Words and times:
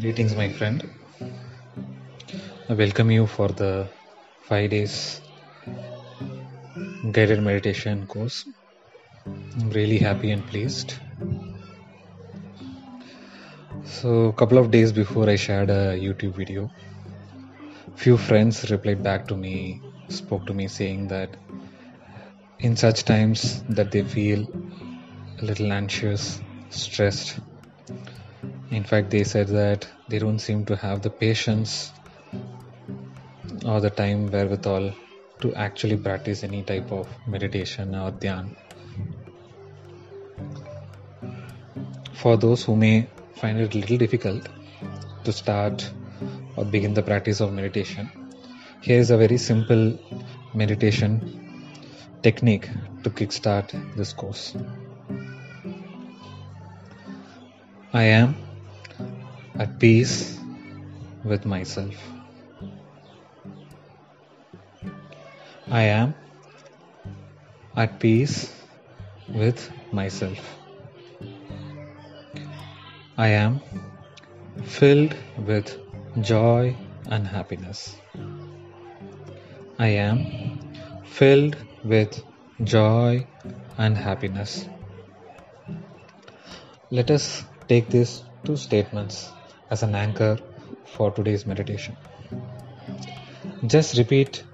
Greetings, 0.00 0.34
my 0.36 0.48
friend. 0.50 0.90
I 2.68 2.74
welcome 2.74 3.10
you 3.10 3.26
for 3.26 3.48
the 3.48 3.88
five 4.42 4.68
days 4.68 5.22
guided 7.12 7.42
meditation 7.42 8.06
course. 8.06 8.44
I'm 9.26 9.70
really 9.70 9.96
happy 9.96 10.32
and 10.32 10.46
pleased. 10.48 10.94
So, 13.84 14.26
a 14.26 14.32
couple 14.34 14.58
of 14.58 14.70
days 14.70 14.92
before 14.92 15.30
I 15.30 15.36
shared 15.36 15.70
a 15.70 15.98
YouTube 15.98 16.34
video, 16.34 16.70
few 17.94 18.18
friends 18.18 18.70
replied 18.70 19.02
back 19.02 19.26
to 19.28 19.36
me, 19.36 19.80
spoke 20.08 20.44
to 20.46 20.52
me 20.52 20.68
saying 20.68 21.08
that 21.08 21.36
in 22.58 22.76
such 22.76 23.04
times 23.04 23.62
that 23.70 23.92
they 23.92 24.02
feel 24.02 24.46
a 25.40 25.44
little 25.44 25.72
anxious, 25.72 26.40
stressed. 26.68 27.38
In 28.70 28.82
fact, 28.82 29.10
they 29.10 29.22
said 29.22 29.48
that 29.48 29.86
they 30.08 30.18
don't 30.18 30.40
seem 30.40 30.64
to 30.66 30.76
have 30.76 31.02
the 31.02 31.10
patience 31.10 31.92
or 33.64 33.80
the 33.80 33.90
time 33.90 34.30
wherewithal 34.30 34.92
to 35.40 35.54
actually 35.54 35.96
practice 35.96 36.42
any 36.42 36.62
type 36.62 36.90
of 36.90 37.08
meditation 37.28 37.94
or 37.94 38.10
dhyan. 38.10 38.56
For 42.14 42.36
those 42.36 42.64
who 42.64 42.74
may 42.74 43.08
find 43.36 43.60
it 43.60 43.74
a 43.74 43.78
little 43.78 43.98
difficult 43.98 44.48
to 45.24 45.32
start 45.32 45.88
or 46.56 46.64
begin 46.64 46.94
the 46.94 47.02
practice 47.02 47.40
of 47.40 47.52
meditation, 47.52 48.10
here 48.80 48.98
is 48.98 49.10
a 49.10 49.16
very 49.16 49.38
simple 49.38 49.96
meditation 50.54 51.74
technique 52.22 52.68
to 53.04 53.10
kickstart 53.10 53.70
this 53.94 54.12
course. 54.12 54.56
I 57.92 58.02
am 58.04 58.45
at 59.58 59.78
peace 59.78 60.38
with 61.24 61.46
myself. 61.46 61.94
I 65.68 65.82
am 65.82 66.14
at 67.74 67.98
peace 67.98 68.52
with 69.28 69.70
myself. 69.92 70.38
I 73.16 73.28
am 73.28 73.60
filled 74.64 75.14
with 75.38 75.78
joy 76.20 76.76
and 77.10 77.26
happiness. 77.26 77.96
I 79.78 79.88
am 79.88 80.60
filled 81.04 81.56
with 81.82 82.22
joy 82.62 83.26
and 83.78 83.96
happiness. 83.96 84.66
Let 86.90 87.10
us 87.10 87.44
take 87.68 87.88
these 87.88 88.22
two 88.44 88.56
statements 88.56 89.30
as 89.70 89.82
an 89.82 89.94
anchor 89.94 90.38
for 90.84 91.10
today's 91.10 91.46
meditation. 91.46 91.96
Just 93.66 93.98
repeat 93.98 94.44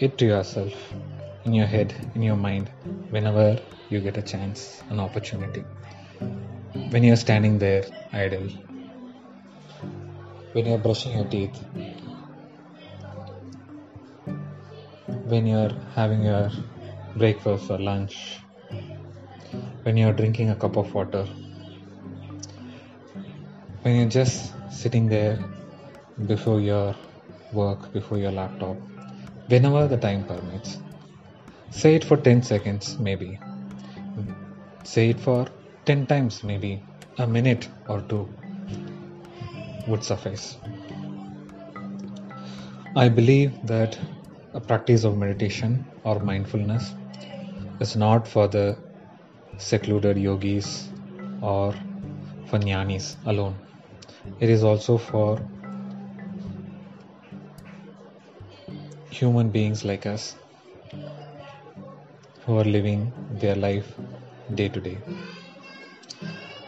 it 0.00 0.16
to 0.18 0.24
yourself 0.24 0.72
in 1.44 1.52
your 1.52 1.66
head, 1.66 1.94
in 2.14 2.22
your 2.22 2.36
mind, 2.36 2.70
whenever 3.10 3.58
you 3.90 4.00
get 4.00 4.16
a 4.16 4.22
chance, 4.22 4.82
an 4.90 5.00
opportunity. 5.00 5.64
When 6.90 7.04
you're 7.04 7.16
standing 7.16 7.58
there 7.58 7.84
idle, 8.12 8.48
when 10.52 10.66
you're 10.66 10.78
brushing 10.78 11.12
your 11.12 11.26
teeth, 11.26 11.62
when 15.26 15.46
you're 15.46 15.74
having 15.94 16.22
your 16.22 16.50
breakfast 17.16 17.70
or 17.70 17.78
lunch, 17.78 18.38
when 19.82 19.96
you're 19.96 20.12
drinking 20.12 20.50
a 20.50 20.56
cup 20.56 20.76
of 20.76 20.94
water, 20.94 21.26
when 23.82 23.96
you're 23.96 24.08
just 24.08 24.54
sitting 24.82 25.08
there 25.08 25.38
before 26.26 26.60
your 26.60 26.94
work, 27.52 27.92
before 27.92 28.18
your 28.18 28.32
laptop, 28.32 28.76
whenever 29.48 29.86
the 29.88 29.96
time 29.96 30.24
permits. 30.24 30.78
Say 31.70 31.94
it 31.94 32.04
for 32.04 32.16
10 32.16 32.42
seconds, 32.42 32.98
maybe. 32.98 33.38
Say 34.84 35.10
it 35.10 35.20
for 35.20 35.46
10 35.86 36.06
times, 36.06 36.42
maybe. 36.44 36.82
A 37.18 37.26
minute 37.26 37.68
or 37.88 38.00
two 38.02 38.28
would 39.86 40.02
suffice. 40.02 40.56
I 42.96 43.08
believe 43.08 43.52
that 43.66 43.98
a 44.52 44.60
practice 44.60 45.04
of 45.04 45.16
meditation 45.16 45.84
or 46.04 46.20
mindfulness 46.20 46.94
is 47.80 47.96
not 47.96 48.26
for 48.26 48.46
the 48.48 48.76
secluded 49.58 50.16
yogis 50.16 50.88
or 51.40 51.72
for 52.46 52.58
jnanis 52.58 53.16
alone. 53.26 53.56
It 54.40 54.50
is 54.50 54.64
also 54.64 54.98
for 54.98 55.38
human 59.10 59.50
beings 59.50 59.84
like 59.84 60.06
us 60.06 60.34
who 62.44 62.58
are 62.58 62.64
living 62.64 63.12
their 63.42 63.54
life 63.54 63.92
day 64.54 64.68
to 64.68 64.80
day. 64.80 64.98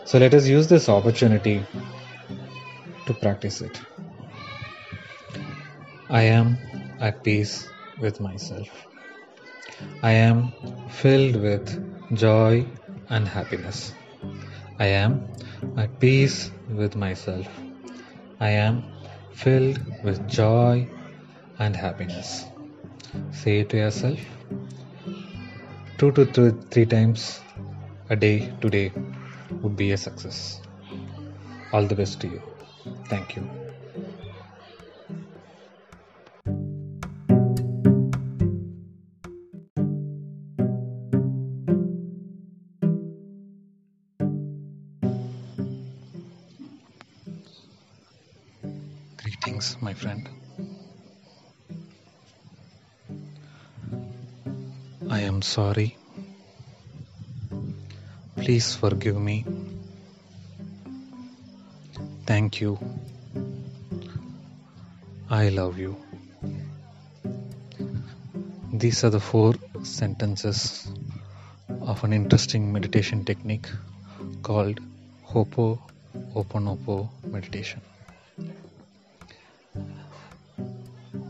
So 0.05 0.19
let 0.19 0.35
us 0.35 0.47
use 0.47 0.69
this 0.69 0.89
opportunity 0.89 1.67
to 3.07 3.15
practice 3.15 3.61
it. 3.61 3.81
I 6.09 6.23
am 6.23 6.57
at 7.01 7.25
peace 7.25 7.73
with 7.99 8.21
myself. 8.21 8.69
I 10.03 10.13
am 10.13 10.53
filled 10.89 11.37
with 11.37 12.17
joy 12.17 12.67
and 13.11 13.27
happiness. 13.27 13.93
I 14.79 14.87
am 14.87 15.33
at 15.77 15.99
peace 15.99 16.51
with 16.69 16.97
myself. 16.97 17.47
I 18.41 18.51
am 18.51 18.85
filled 19.33 19.81
with 20.05 20.29
joy 20.29 20.89
and 21.59 21.77
happiness. 21.77 22.45
Say 23.33 23.61
it 23.61 23.71
to 23.71 23.77
yourself 23.77 24.19
two 25.99 26.13
to 26.13 26.25
th- 26.27 26.55
three 26.71 26.87
times 26.95 27.41
a 28.11 28.17
day 28.17 28.53
today 28.61 28.93
would 29.63 29.77
be 29.77 29.93
a 29.93 29.97
success. 29.97 30.61
All 31.73 31.87
the 31.87 31.95
best 31.95 32.21
to 32.21 32.29
you. 32.29 32.43
Thank 33.09 33.37
you. 33.37 33.66
Sorry. 55.57 55.97
Please 58.37 58.67
forgive 58.81 59.19
me. 59.27 59.37
Thank 62.31 62.61
you. 62.61 62.73
I 65.31 65.49
love 65.49 65.79
you. 65.79 65.93
These 68.83 69.03
are 69.05 69.11
the 69.15 69.21
four 69.29 69.55
sentences 69.83 70.89
of 71.93 72.05
an 72.05 72.13
interesting 72.13 72.71
meditation 72.71 73.25
technique 73.25 73.71
called 74.43 74.81
Hopo 75.23 75.69
Oponopo 76.43 76.99
meditation. 77.37 77.81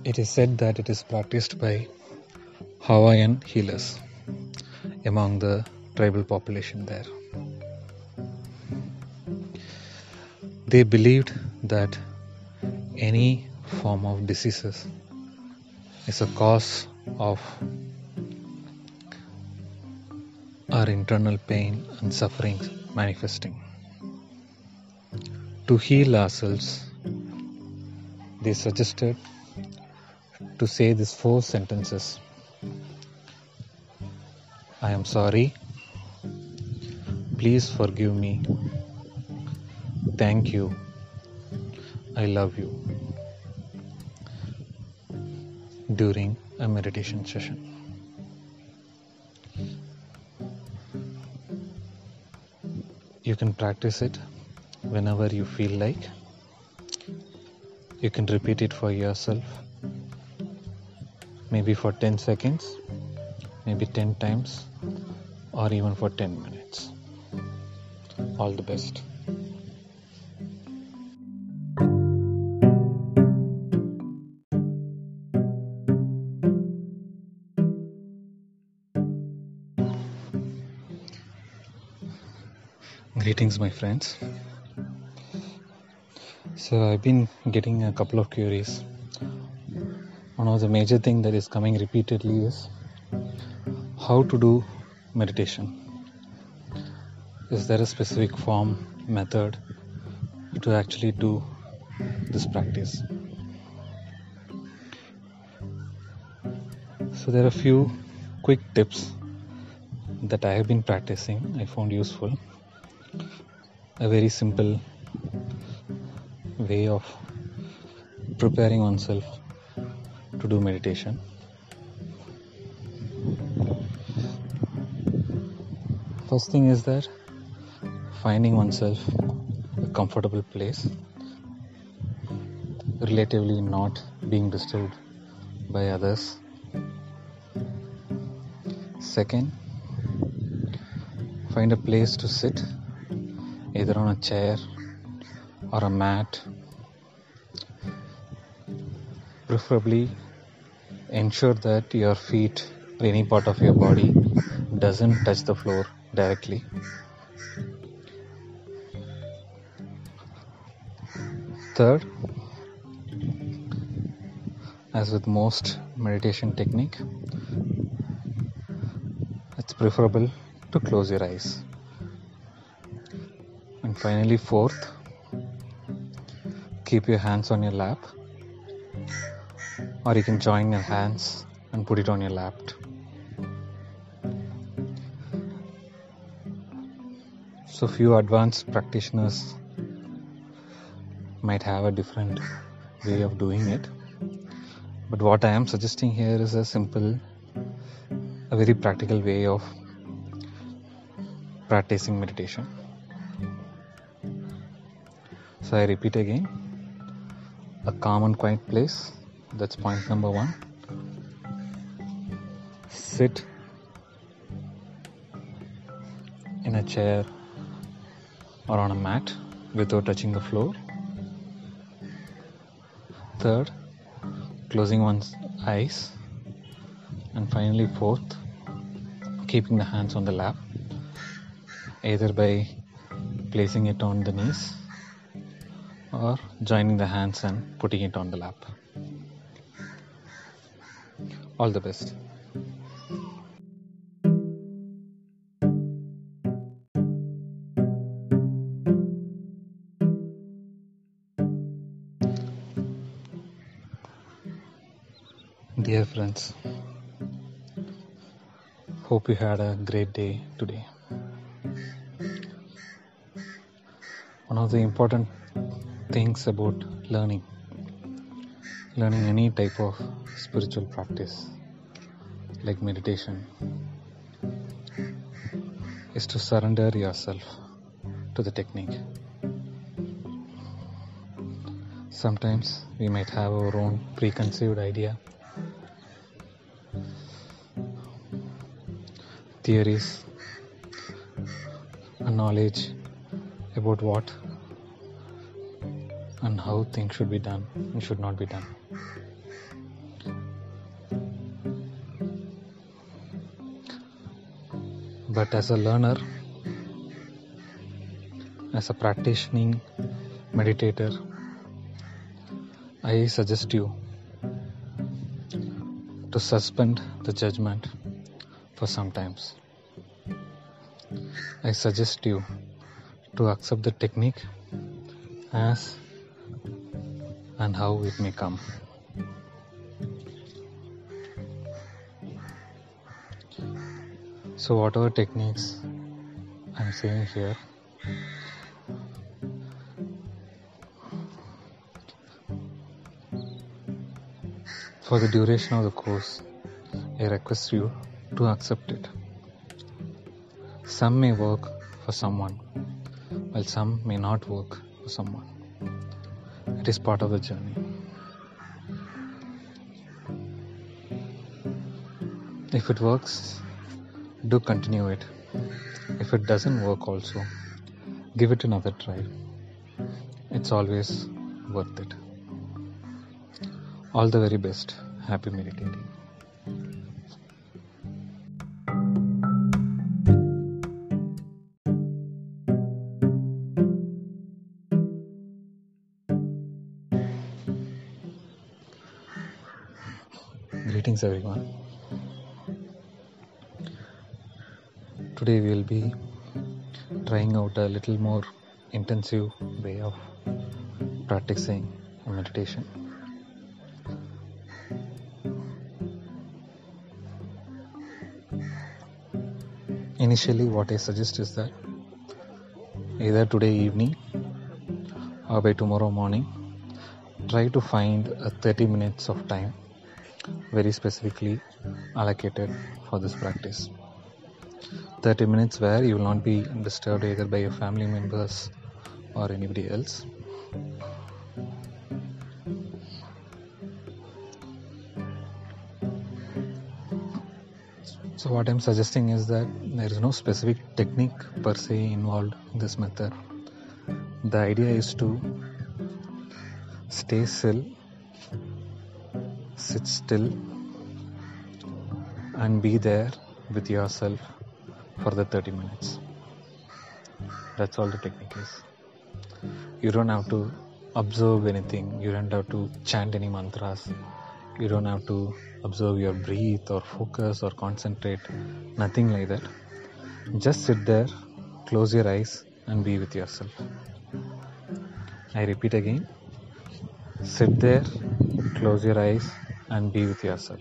It 0.02 0.18
is 0.18 0.28
said 0.30 0.58
that 0.64 0.80
it 0.80 0.90
is 0.96 1.04
practiced 1.14 1.60
by 1.60 1.86
Hawaiian 2.80 3.40
healers 3.54 3.86
among 5.06 5.38
the 5.38 5.64
tribal 5.94 6.24
population 6.24 6.84
there. 6.86 7.04
They 10.66 10.82
believed 10.82 11.32
that 11.62 11.96
any 12.98 13.46
form 13.80 14.04
of 14.04 14.26
diseases 14.26 14.86
is 16.06 16.20
a 16.20 16.26
cause 16.26 16.88
of 17.18 17.40
our 20.72 20.88
internal 20.88 21.38
pain 21.38 21.86
and 22.00 22.12
suffering 22.12 22.58
manifesting. 22.94 23.54
To 25.68 25.76
heal 25.76 26.16
ourselves, 26.16 26.84
they 28.42 28.54
suggested 28.54 29.16
to 30.58 30.66
say 30.66 30.92
these 30.92 31.14
four 31.14 31.42
sentences 31.42 32.18
I 34.82 34.90
am 34.92 35.04
sorry. 35.04 35.54
Please 37.38 37.70
forgive 37.70 38.14
me. 38.14 38.42
Thank 40.18 40.52
you. 40.52 40.74
I 42.16 42.26
love 42.26 42.58
you. 42.58 42.68
During 45.94 46.36
a 46.58 46.68
meditation 46.68 47.24
session. 47.24 47.76
You 53.22 53.34
can 53.34 53.54
practice 53.54 54.02
it 54.02 54.18
whenever 54.82 55.26
you 55.26 55.44
feel 55.44 55.72
like. 55.72 56.08
You 58.00 58.10
can 58.10 58.26
repeat 58.26 58.60
it 58.62 58.72
for 58.72 58.92
yourself, 58.92 59.42
maybe 61.50 61.72
for 61.72 61.92
10 61.92 62.18
seconds, 62.18 62.76
maybe 63.66 63.84
10 63.84 64.14
times, 64.14 64.64
or 65.52 65.72
even 65.72 65.94
for 65.96 66.08
10 66.08 66.40
minutes. 66.42 66.90
All 68.38 68.52
the 68.52 68.62
best. 68.62 69.02
Greetings, 83.18 83.58
my 83.58 83.70
friends. 83.70 84.16
So, 86.54 86.92
I've 86.92 87.02
been 87.02 87.28
getting 87.50 87.82
a 87.84 87.92
couple 87.92 88.20
of 88.20 88.30
queries. 88.30 88.84
One 90.36 90.46
of 90.46 90.60
the 90.60 90.68
major 90.68 90.98
thing 90.98 91.22
that 91.22 91.34
is 91.34 91.48
coming 91.48 91.76
repeatedly 91.78 92.44
is 92.44 92.68
how 94.06 94.22
to 94.22 94.38
do 94.38 94.64
meditation. 95.14 95.64
Is 97.50 97.66
there 97.66 97.82
a 97.82 97.86
specific 97.86 98.36
form, 98.38 98.86
method 99.08 99.56
to 100.62 100.74
actually 100.74 101.10
do 101.10 101.42
this 102.30 102.46
practice? 102.46 103.02
So, 107.14 107.32
there 107.32 107.42
are 107.42 107.48
a 107.48 107.58
few 107.64 107.90
quick 108.42 108.60
tips 108.74 109.10
that 110.22 110.44
I 110.44 110.52
have 110.52 110.68
been 110.68 110.84
practicing, 110.84 111.56
I 111.60 111.64
found 111.64 111.90
useful 111.90 112.38
a 113.98 114.08
very 114.08 114.28
simple 114.28 114.80
way 116.58 116.86
of 116.86 117.04
preparing 118.38 118.82
oneself 118.82 119.24
to 120.38 120.46
do 120.46 120.60
meditation. 120.60 121.18
First 126.36 126.52
thing 126.52 126.66
is 126.68 126.82
that 126.84 127.08
finding 128.22 128.56
oneself 128.56 128.98
a 129.82 129.86
comfortable 129.98 130.42
place, 130.42 130.86
relatively 133.00 133.62
not 133.62 134.02
being 134.28 134.50
disturbed 134.50 134.92
by 135.70 135.88
others. 135.88 136.36
Second, 139.00 139.50
find 141.54 141.72
a 141.72 141.78
place 141.88 142.18
to 142.18 142.28
sit 142.28 142.62
either 143.74 143.98
on 143.98 144.08
a 144.08 144.16
chair 144.16 144.58
or 145.72 145.84
a 145.84 145.88
mat. 145.88 146.42
Preferably 149.48 150.10
ensure 151.08 151.54
that 151.54 151.94
your 151.94 152.14
feet 152.14 152.70
or 153.00 153.06
any 153.06 153.24
part 153.24 153.48
of 153.48 153.58
your 153.62 153.72
body 153.72 154.14
doesn't 154.78 155.24
touch 155.24 155.42
the 155.44 155.54
floor 155.54 155.86
directly. 156.16 156.64
Third, 161.76 162.04
as 164.94 165.12
with 165.12 165.26
most 165.26 165.78
meditation 165.96 166.56
technique, 166.56 166.96
it's 169.58 169.72
preferable 169.72 170.30
to 170.72 170.80
close 170.80 171.10
your 171.10 171.22
eyes 171.22 171.64
And 173.86 173.96
finally 173.96 174.36
fourth 174.36 174.90
keep 176.84 177.06
your 177.08 177.18
hands 177.18 177.52
on 177.52 177.62
your 177.62 177.72
lap 177.72 178.04
or 180.04 180.14
you 180.16 180.24
can 180.24 180.40
join 180.40 180.72
your 180.72 180.80
hands 180.80 181.46
and 181.72 181.86
put 181.86 182.00
it 182.00 182.08
on 182.08 182.20
your 182.20 182.30
lap 182.30 182.54
so 187.76 187.86
few 187.86 188.16
advanced 188.16 188.70
practitioners 188.74 189.38
might 191.42 191.62
have 191.62 191.84
a 191.84 191.92
different 192.00 192.40
way 193.04 193.20
of 193.28 193.36
doing 193.42 193.68
it 193.76 193.90
but 195.10 195.20
what 195.28 195.44
i 195.50 195.52
am 195.58 195.66
suggesting 195.74 196.12
here 196.20 196.38
is 196.46 196.54
a 196.54 196.64
simple 196.64 197.08
a 198.50 198.56
very 198.62 198.74
practical 198.86 199.20
way 199.28 199.40
of 199.54 199.62
practicing 201.68 202.18
meditation 202.24 202.66
so 205.66 205.76
I 205.76 205.84
repeat 205.84 206.14
again 206.14 206.46
a 207.86 207.92
calm 207.92 208.22
and 208.22 208.38
quiet 208.38 208.64
place. 208.68 209.10
That's 209.54 209.74
point 209.74 210.08
number 210.08 210.30
one. 210.30 210.54
Sit 212.88 213.44
in 216.64 216.76
a 216.76 216.84
chair 216.84 217.24
or 218.68 218.78
on 218.78 218.90
a 218.90 218.94
mat 218.94 219.32
without 219.74 220.06
touching 220.06 220.32
the 220.32 220.40
floor. 220.40 220.72
Third, 223.38 223.70
closing 224.70 225.02
one's 225.02 225.34
eyes. 225.66 226.10
And 227.34 227.50
finally, 227.50 227.86
fourth, 227.98 228.36
keeping 229.46 229.76
the 229.76 229.84
hands 229.84 230.14
on 230.14 230.24
the 230.24 230.32
lap, 230.32 230.56
either 232.02 232.32
by 232.32 232.66
placing 233.50 233.86
it 233.86 234.02
on 234.02 234.24
the 234.24 234.32
knees 234.32 234.72
or 236.12 236.36
joining 236.62 236.96
the 236.96 237.06
hands 237.06 237.44
and 237.44 237.78
putting 237.78 238.02
it 238.02 238.16
on 238.16 238.30
the 238.30 238.36
lap. 238.36 238.54
All 241.58 241.70
the 241.70 241.80
best. 241.80 242.14
Dear 255.96 256.04
friends, 256.04 256.52
hope 259.04 259.30
you 259.30 259.34
had 259.34 259.60
a 259.60 259.78
great 259.90 260.12
day 260.12 260.42
today. 260.58 260.84
One 264.48 264.58
of 264.58 264.70
the 264.72 264.80
important 264.88 265.26
things 266.10 266.46
about 266.48 266.84
learning 267.08 267.42
learning 268.98 269.24
any 269.30 269.48
type 269.60 269.80
of 269.80 269.94
spiritual 270.36 270.84
practice 270.96 271.46
like 272.62 272.82
meditation 272.82 273.38
is 276.14 276.26
to 276.34 276.38
surrender 276.38 276.90
yourself 277.04 277.46
to 278.34 278.42
the 278.42 278.50
technique 278.60 278.98
sometimes 282.10 282.84
we 282.98 283.08
might 283.08 283.30
have 283.30 283.50
our 283.62 283.74
own 283.84 283.98
preconceived 284.20 284.78
idea 284.90 285.16
theories 289.66 290.24
and 292.20 292.36
knowledge 292.36 292.80
about 293.74 294.00
what 294.08 294.32
and 296.42 296.60
how 296.60 296.76
things 296.96 297.16
should 297.16 297.28
be 297.28 297.40
done 297.40 297.66
and 297.74 298.00
should 298.08 298.20
not 298.20 298.38
be 298.38 298.46
done. 298.46 298.62
But 305.40 305.52
as 305.52 305.70
a 305.70 305.76
learner, 305.76 306.16
as 308.72 308.88
a 308.90 308.94
practicing 308.94 309.80
meditator, 310.54 311.12
I 313.02 313.26
suggest 313.26 313.74
you 313.74 313.92
to 316.30 316.38
suspend 316.38 317.02
the 317.24 317.32
judgment 317.32 317.88
for 318.76 318.86
some 318.86 319.10
times. 319.10 319.54
I 321.64 321.72
suggest 321.72 322.24
you 322.26 322.44
to 323.36 323.48
accept 323.48 323.82
the 323.82 323.90
technique 323.90 324.44
as 325.52 325.96
and 327.58 327.74
how 327.74 328.02
it 328.02 328.20
may 328.20 328.32
come. 328.32 328.60
So, 334.56 334.76
whatever 334.76 335.10
techniques 335.10 335.76
I'm 336.78 336.92
saying 336.92 337.26
here, 337.34 337.56
for 345.02 345.20
the 345.20 345.28
duration 345.28 345.78
of 345.78 345.84
the 345.84 345.90
course, 345.90 346.42
I 347.20 347.24
request 347.24 347.72
you 347.72 347.90
to 348.34 348.46
accept 348.46 348.90
it. 348.90 349.08
Some 350.84 351.20
may 351.20 351.32
work 351.32 351.68
for 352.04 352.12
someone, 352.12 352.52
while 353.52 353.64
some 353.64 354.00
may 354.04 354.16
not 354.16 354.48
work 354.48 354.80
for 355.02 355.08
someone. 355.08 355.46
It 356.80 356.88
is 356.88 356.98
part 356.98 357.22
of 357.22 357.30
the 357.30 357.38
journey. 357.38 357.74
If 362.72 362.90
it 362.90 363.00
works, 363.00 363.60
do 364.48 364.60
continue 364.60 365.08
it. 365.08 365.24
If 366.20 366.34
it 366.34 366.46
doesn't 366.46 366.82
work, 366.82 367.08
also 367.08 367.42
give 368.36 368.52
it 368.52 368.64
another 368.64 368.90
try. 368.92 369.24
It's 370.50 370.72
always 370.72 371.26
worth 371.72 371.98
it. 371.98 372.14
All 374.14 374.28
the 374.28 374.40
very 374.40 374.56
best. 374.56 374.94
Happy 375.26 375.50
meditating. 375.50 376.05
Greetings, 391.16 391.24
everyone. 391.24 391.62
Today 395.36 395.60
we 395.60 395.70
will 395.70 395.82
be 395.82 396.12
trying 397.26 397.56
out 397.56 397.78
a 397.78 397.86
little 397.86 398.18
more 398.18 398.42
intensive 398.92 399.50
way 399.82 400.00
of 400.02 400.12
practicing 401.26 401.90
meditation. 402.26 402.84
Initially, 410.18 410.66
what 410.66 410.92
I 410.92 410.96
suggest 410.96 411.38
is 411.38 411.54
that 411.54 411.70
either 413.20 413.46
today 413.46 413.72
evening 413.72 414.16
or 415.48 415.62
by 415.62 415.72
tomorrow 415.72 416.10
morning, 416.10 416.46
try 417.48 417.68
to 417.68 417.80
find 417.80 418.28
a 418.28 418.50
30 418.50 418.86
minutes 418.86 419.30
of 419.30 419.48
time 419.48 419.72
very 420.76 420.92
specifically 420.92 421.58
allocated 422.14 422.70
for 423.08 423.18
this 423.18 423.34
practice. 423.34 423.88
30 425.22 425.46
minutes 425.46 425.80
where 425.80 426.02
you 426.04 426.16
will 426.16 426.28
not 426.30 426.44
be 426.44 426.56
disturbed 426.88 427.24
either 427.24 427.46
by 427.46 427.58
your 427.58 427.72
family 427.72 428.06
members 428.06 428.70
or 429.34 429.50
anybody 429.50 429.88
else. 429.88 430.26
So, 438.36 438.52
what 438.52 438.68
I'm 438.68 438.80
suggesting 438.80 439.30
is 439.30 439.46
that 439.48 439.66
there 439.96 440.06
is 440.06 440.20
no 440.20 440.30
specific 440.30 440.76
technique 440.94 441.44
per 441.62 441.74
se 441.74 441.96
involved 442.12 442.54
in 442.72 442.78
this 442.78 442.98
method. 442.98 443.32
The 444.44 444.58
idea 444.58 444.90
is 444.90 445.14
to 445.14 445.40
stay 447.08 447.46
still, 447.46 447.82
sit 449.96 450.06
still, 450.06 450.46
and 452.62 452.82
be 452.86 452.98
there 452.98 453.30
with 453.74 453.88
yourself 453.88 454.40
for 455.22 455.30
the 455.30 455.44
30 455.44 455.70
minutes. 455.70 456.18
That's 457.78 457.98
all 457.98 458.08
the 458.08 458.18
technique 458.18 458.56
is. 458.62 458.82
You 460.02 460.10
don't 460.10 460.28
have 460.28 460.48
to 460.50 460.70
observe 461.14 461.66
anything, 461.66 462.20
you 462.20 462.30
don't 462.30 462.52
have 462.52 462.68
to 462.74 462.90
chant 463.04 463.34
any 463.34 463.48
mantras, 463.48 464.06
you 464.78 464.88
don't 464.88 465.06
have 465.06 465.26
to 465.32 465.54
observe 465.84 466.18
your 466.18 466.34
breath 466.34 466.90
or 466.90 467.00
focus 467.00 467.62
or 467.62 467.70
concentrate, 467.70 468.40
nothing 468.98 469.30
like 469.32 469.48
that. 469.48 469.62
Just 470.58 470.84
sit 470.84 471.04
there, 471.06 471.26
close 471.86 472.14
your 472.14 472.28
eyes, 472.28 472.64
and 472.86 473.02
be 473.02 473.18
with 473.18 473.34
yourself. 473.34 473.70
I 475.54 475.64
repeat 475.64 475.94
again 475.94 476.26
sit 477.42 477.78
there, 477.80 478.04
close 478.74 479.04
your 479.04 479.18
eyes, 479.18 479.50
and 479.88 480.12
be 480.12 480.26
with 480.26 480.42
yourself. 480.44 480.80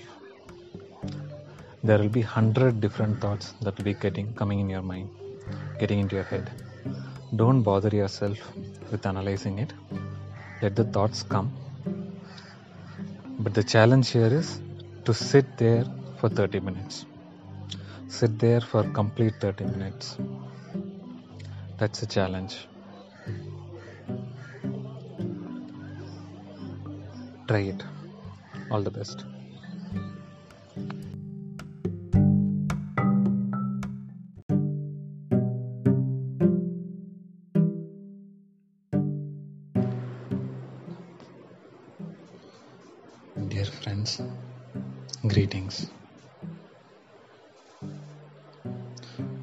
There 1.84 2.00
will 2.00 2.10
be 2.10 2.22
hundred 2.22 2.82
different 2.82 3.22
thoughts 3.22 3.54
that 3.62 3.78
will 3.78 3.86
be 3.86 3.94
getting 3.94 4.34
coming 4.34 4.60
in 4.60 4.70
your 4.70 4.82
mind, 4.82 5.10
getting 5.80 6.00
into 6.00 6.16
your 6.16 6.26
head. 6.26 6.50
Don't 7.36 7.62
bother 7.62 7.90
yourself 7.90 8.40
with 8.92 9.06
analyzing 9.06 9.60
it. 9.60 9.74
Let 10.62 10.76
the 10.76 10.84
thoughts 10.84 11.24
come. 11.24 11.52
But 13.40 13.54
the 13.54 13.64
challenge 13.64 14.10
here 14.10 14.34
is 14.42 14.60
to 15.04 15.14
sit 15.14 15.58
there 15.58 15.86
for 16.18 16.30
30 16.30 16.62
minutes. 16.62 17.06
Sit 18.08 18.40
there 18.40 18.62
for 18.62 18.84
complete 18.84 19.34
30 19.40 19.66
minutes. 19.66 20.18
That's 21.78 22.02
a 22.04 22.06
challenge. 22.08 22.68
Try 27.48 27.60
it. 27.60 27.84
All 28.72 28.82
the 28.82 28.92
best. 28.92 29.24
Dear 43.48 43.66
friends, 43.66 44.22
greetings. 45.28 45.90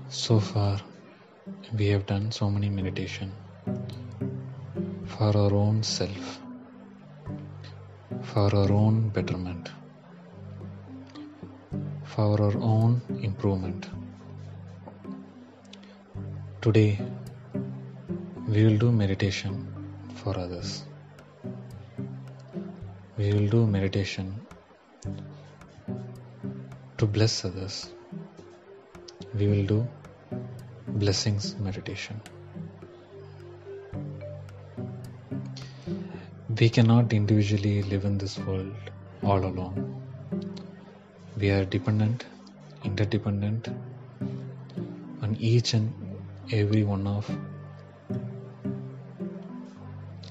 So 0.09 0.41
far, 0.41 0.81
we 1.75 1.87
have 1.88 2.05
done 2.07 2.31
so 2.33 2.50
many 2.50 2.69
meditation 2.69 3.33
for 5.07 5.37
our 5.37 5.55
own 5.55 5.83
self, 5.83 6.41
for 8.33 8.51
our 8.59 8.73
own 8.73 9.11
betterment, 9.17 9.71
for 12.12 12.41
our 12.45 12.57
own 12.75 13.03
improvement. 13.21 13.89
Today, 16.62 16.99
we 18.49 18.65
will 18.65 18.79
do 18.79 18.91
meditation 18.91 19.55
for 20.23 20.39
others. 20.39 20.85
We 23.19 23.33
will 23.35 23.49
do 23.49 23.67
meditation 23.67 24.47
to 26.97 27.07
bless 27.07 27.45
others. 27.45 27.91
We 29.35 29.47
will 29.49 29.67
do 29.67 29.87
blessings 31.05 31.55
meditation. 31.57 32.23
We 36.62 36.69
cannot 36.69 37.12
individually 37.12 37.83
live 37.83 38.04
in 38.04 38.19
this 38.19 38.38
world 38.38 38.90
all 39.25 39.45
alone. 39.45 39.78
We 41.37 41.50
are 41.50 41.64
dependent, 41.64 42.25
interdependent 42.85 43.66
on 45.23 45.37
each 45.40 45.75
and 45.75 45.92
every 46.52 46.85
one 46.85 47.09
of 47.09 47.28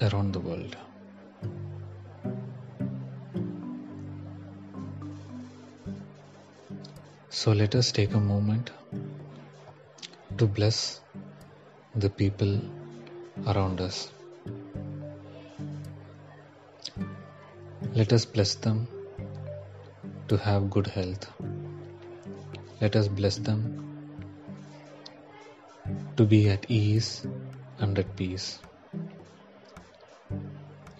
around 0.00 0.32
the 0.32 0.40
world. 0.40 0.74
So 7.28 7.52
let 7.52 7.74
us 7.74 7.92
take 7.92 8.14
a 8.14 8.24
moment 8.32 8.70
to 10.38 10.46
bless 10.46 11.02
the 11.94 12.08
people 12.08 12.58
around 13.46 13.82
us. 13.82 14.10
Let 17.94 18.10
us 18.14 18.24
bless 18.24 18.54
them 18.54 18.88
to 20.28 20.38
have 20.38 20.70
good 20.70 20.86
health. 20.86 21.26
Let 22.80 22.96
us 22.96 23.06
bless 23.06 23.36
them 23.36 23.64
to 26.16 26.24
be 26.24 26.48
at 26.48 26.64
ease 26.70 27.26
and 27.78 27.98
at 27.98 28.16
peace. 28.16 28.60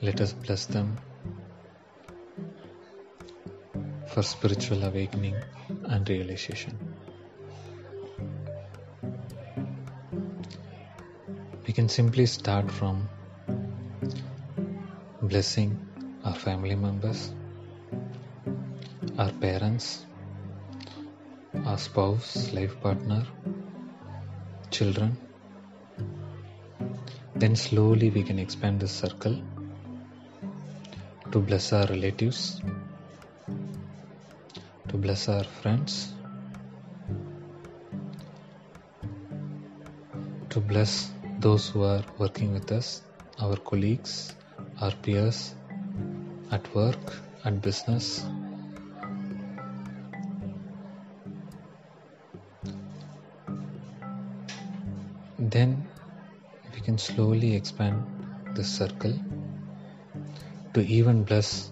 Let 0.03 0.21
us 0.21 0.35
bless 0.35 0.67
them 0.67 0.99
for 4.09 4.23
spiritual 4.23 4.85
awakening 4.85 5.37
and 5.85 6.07
realization. 6.07 6.79
We 11.67 11.73
can 11.73 11.89
simply 11.89 12.27
start 12.27 12.71
from 12.71 13.09
blessing 15.23 15.89
our 16.25 16.35
family 16.35 16.77
members, 16.77 17.33
our 19.19 19.33
parents, 19.33 20.07
our 21.67 21.79
spouse, 21.79 22.53
life 22.53 22.81
partner, 22.81 23.27
children. 24.71 25.17
Then 27.35 27.57
slowly 27.57 28.11
we 28.11 28.23
can 28.23 28.39
expand 28.39 28.81
this 28.81 28.93
circle 28.93 29.43
to 31.33 31.41
bless 31.41 31.73
our 31.73 31.87
relatives, 31.87 32.61
to 34.89 34.97
bless 34.97 35.29
our 35.29 35.45
friends, 35.45 36.13
to 40.51 40.61
bless 40.61 41.11
those 41.41 41.69
who 41.69 41.83
are 41.83 42.05
working 42.19 42.53
with 42.53 42.71
us, 42.71 43.03
our 43.41 43.57
colleagues, 43.57 44.33
our 44.81 44.93
peers 44.93 45.55
at 46.53 46.75
work, 46.75 47.15
at 47.45 47.61
business. 47.61 48.25
Then 55.39 55.89
we 56.75 56.81
can 56.81 56.99
slowly 56.99 57.55
expand 57.57 58.05
this 58.55 58.69
circle 58.69 59.15
to 60.75 60.87
even 60.87 61.25
bless 61.25 61.71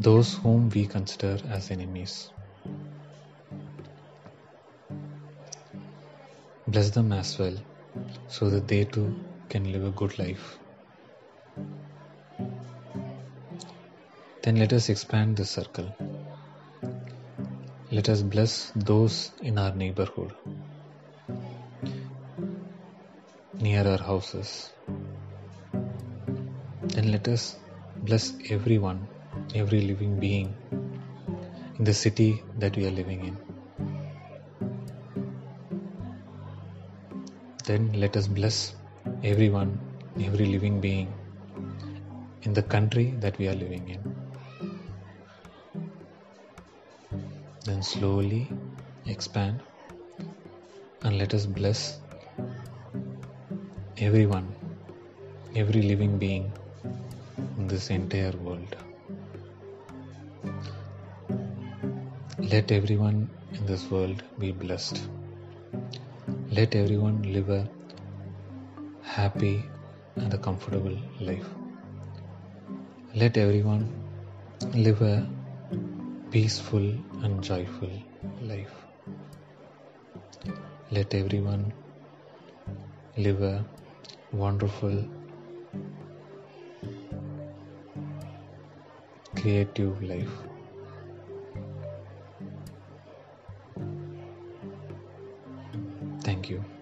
those 0.00 0.34
whom 0.34 0.68
we 0.70 0.86
consider 0.86 1.38
as 1.48 1.70
enemies. 1.70 2.30
Bless 6.66 6.90
them 6.90 7.12
as 7.12 7.38
well 7.38 7.56
so 8.26 8.50
that 8.50 8.66
they 8.66 8.84
too 8.84 9.14
can 9.48 9.70
live 9.72 9.84
a 9.84 9.90
good 9.90 10.18
life. 10.18 10.58
Then 14.44 14.56
let 14.56 14.72
us 14.72 14.88
expand 14.88 15.36
the 15.36 15.44
circle. 15.44 15.88
Let 17.92 18.08
us 18.08 18.22
bless 18.22 18.72
those 18.74 19.30
in 19.40 19.56
our 19.56 19.72
neighborhood, 19.72 20.32
near 23.52 23.86
our 23.86 23.98
houses. 23.98 24.72
Then 26.94 27.12
let 27.12 27.28
us 27.28 27.54
bless 27.98 28.32
everyone, 28.50 29.06
every 29.54 29.82
living 29.82 30.18
being 30.18 30.56
in 31.78 31.84
the 31.84 31.94
city 31.94 32.42
that 32.58 32.76
we 32.76 32.86
are 32.86 32.90
living 32.90 33.24
in. 33.26 33.36
Then 37.64 37.92
let 37.92 38.16
us 38.16 38.26
bless 38.26 38.74
everyone, 39.22 39.78
every 40.20 40.46
living 40.46 40.80
being 40.80 41.14
in 42.42 42.52
the 42.54 42.62
country 42.62 43.14
that 43.20 43.38
we 43.38 43.46
are 43.46 43.54
living 43.54 43.88
in. 43.88 44.02
Then 47.64 47.80
slowly 47.80 48.50
expand 49.06 49.60
and 51.02 51.16
let 51.16 51.32
us 51.32 51.46
bless 51.46 52.00
everyone, 53.98 54.52
every 55.54 55.82
living 55.82 56.18
being 56.18 56.52
in 57.58 57.68
this 57.68 57.90
entire 57.90 58.32
world. 58.32 58.74
Let 62.38 62.72
everyone 62.72 63.30
in 63.52 63.64
this 63.64 63.88
world 63.88 64.24
be 64.40 64.50
blessed. 64.50 65.00
Let 66.50 66.74
everyone 66.74 67.22
live 67.22 67.48
a 67.48 67.68
happy 69.02 69.64
and 70.16 70.34
a 70.34 70.38
comfortable 70.38 70.98
life. 71.20 71.46
Let 73.14 73.36
everyone 73.36 73.86
live 74.74 75.00
a 75.02 75.28
peaceful 76.32 76.84
and 77.24 77.42
joyful 77.42 77.90
life. 78.40 78.72
Let 80.90 81.12
everyone 81.12 81.74
live 83.18 83.42
a 83.42 83.66
wonderful, 84.30 85.04
creative 89.36 90.02
life. 90.02 90.36
Thank 96.24 96.48
you. 96.48 96.81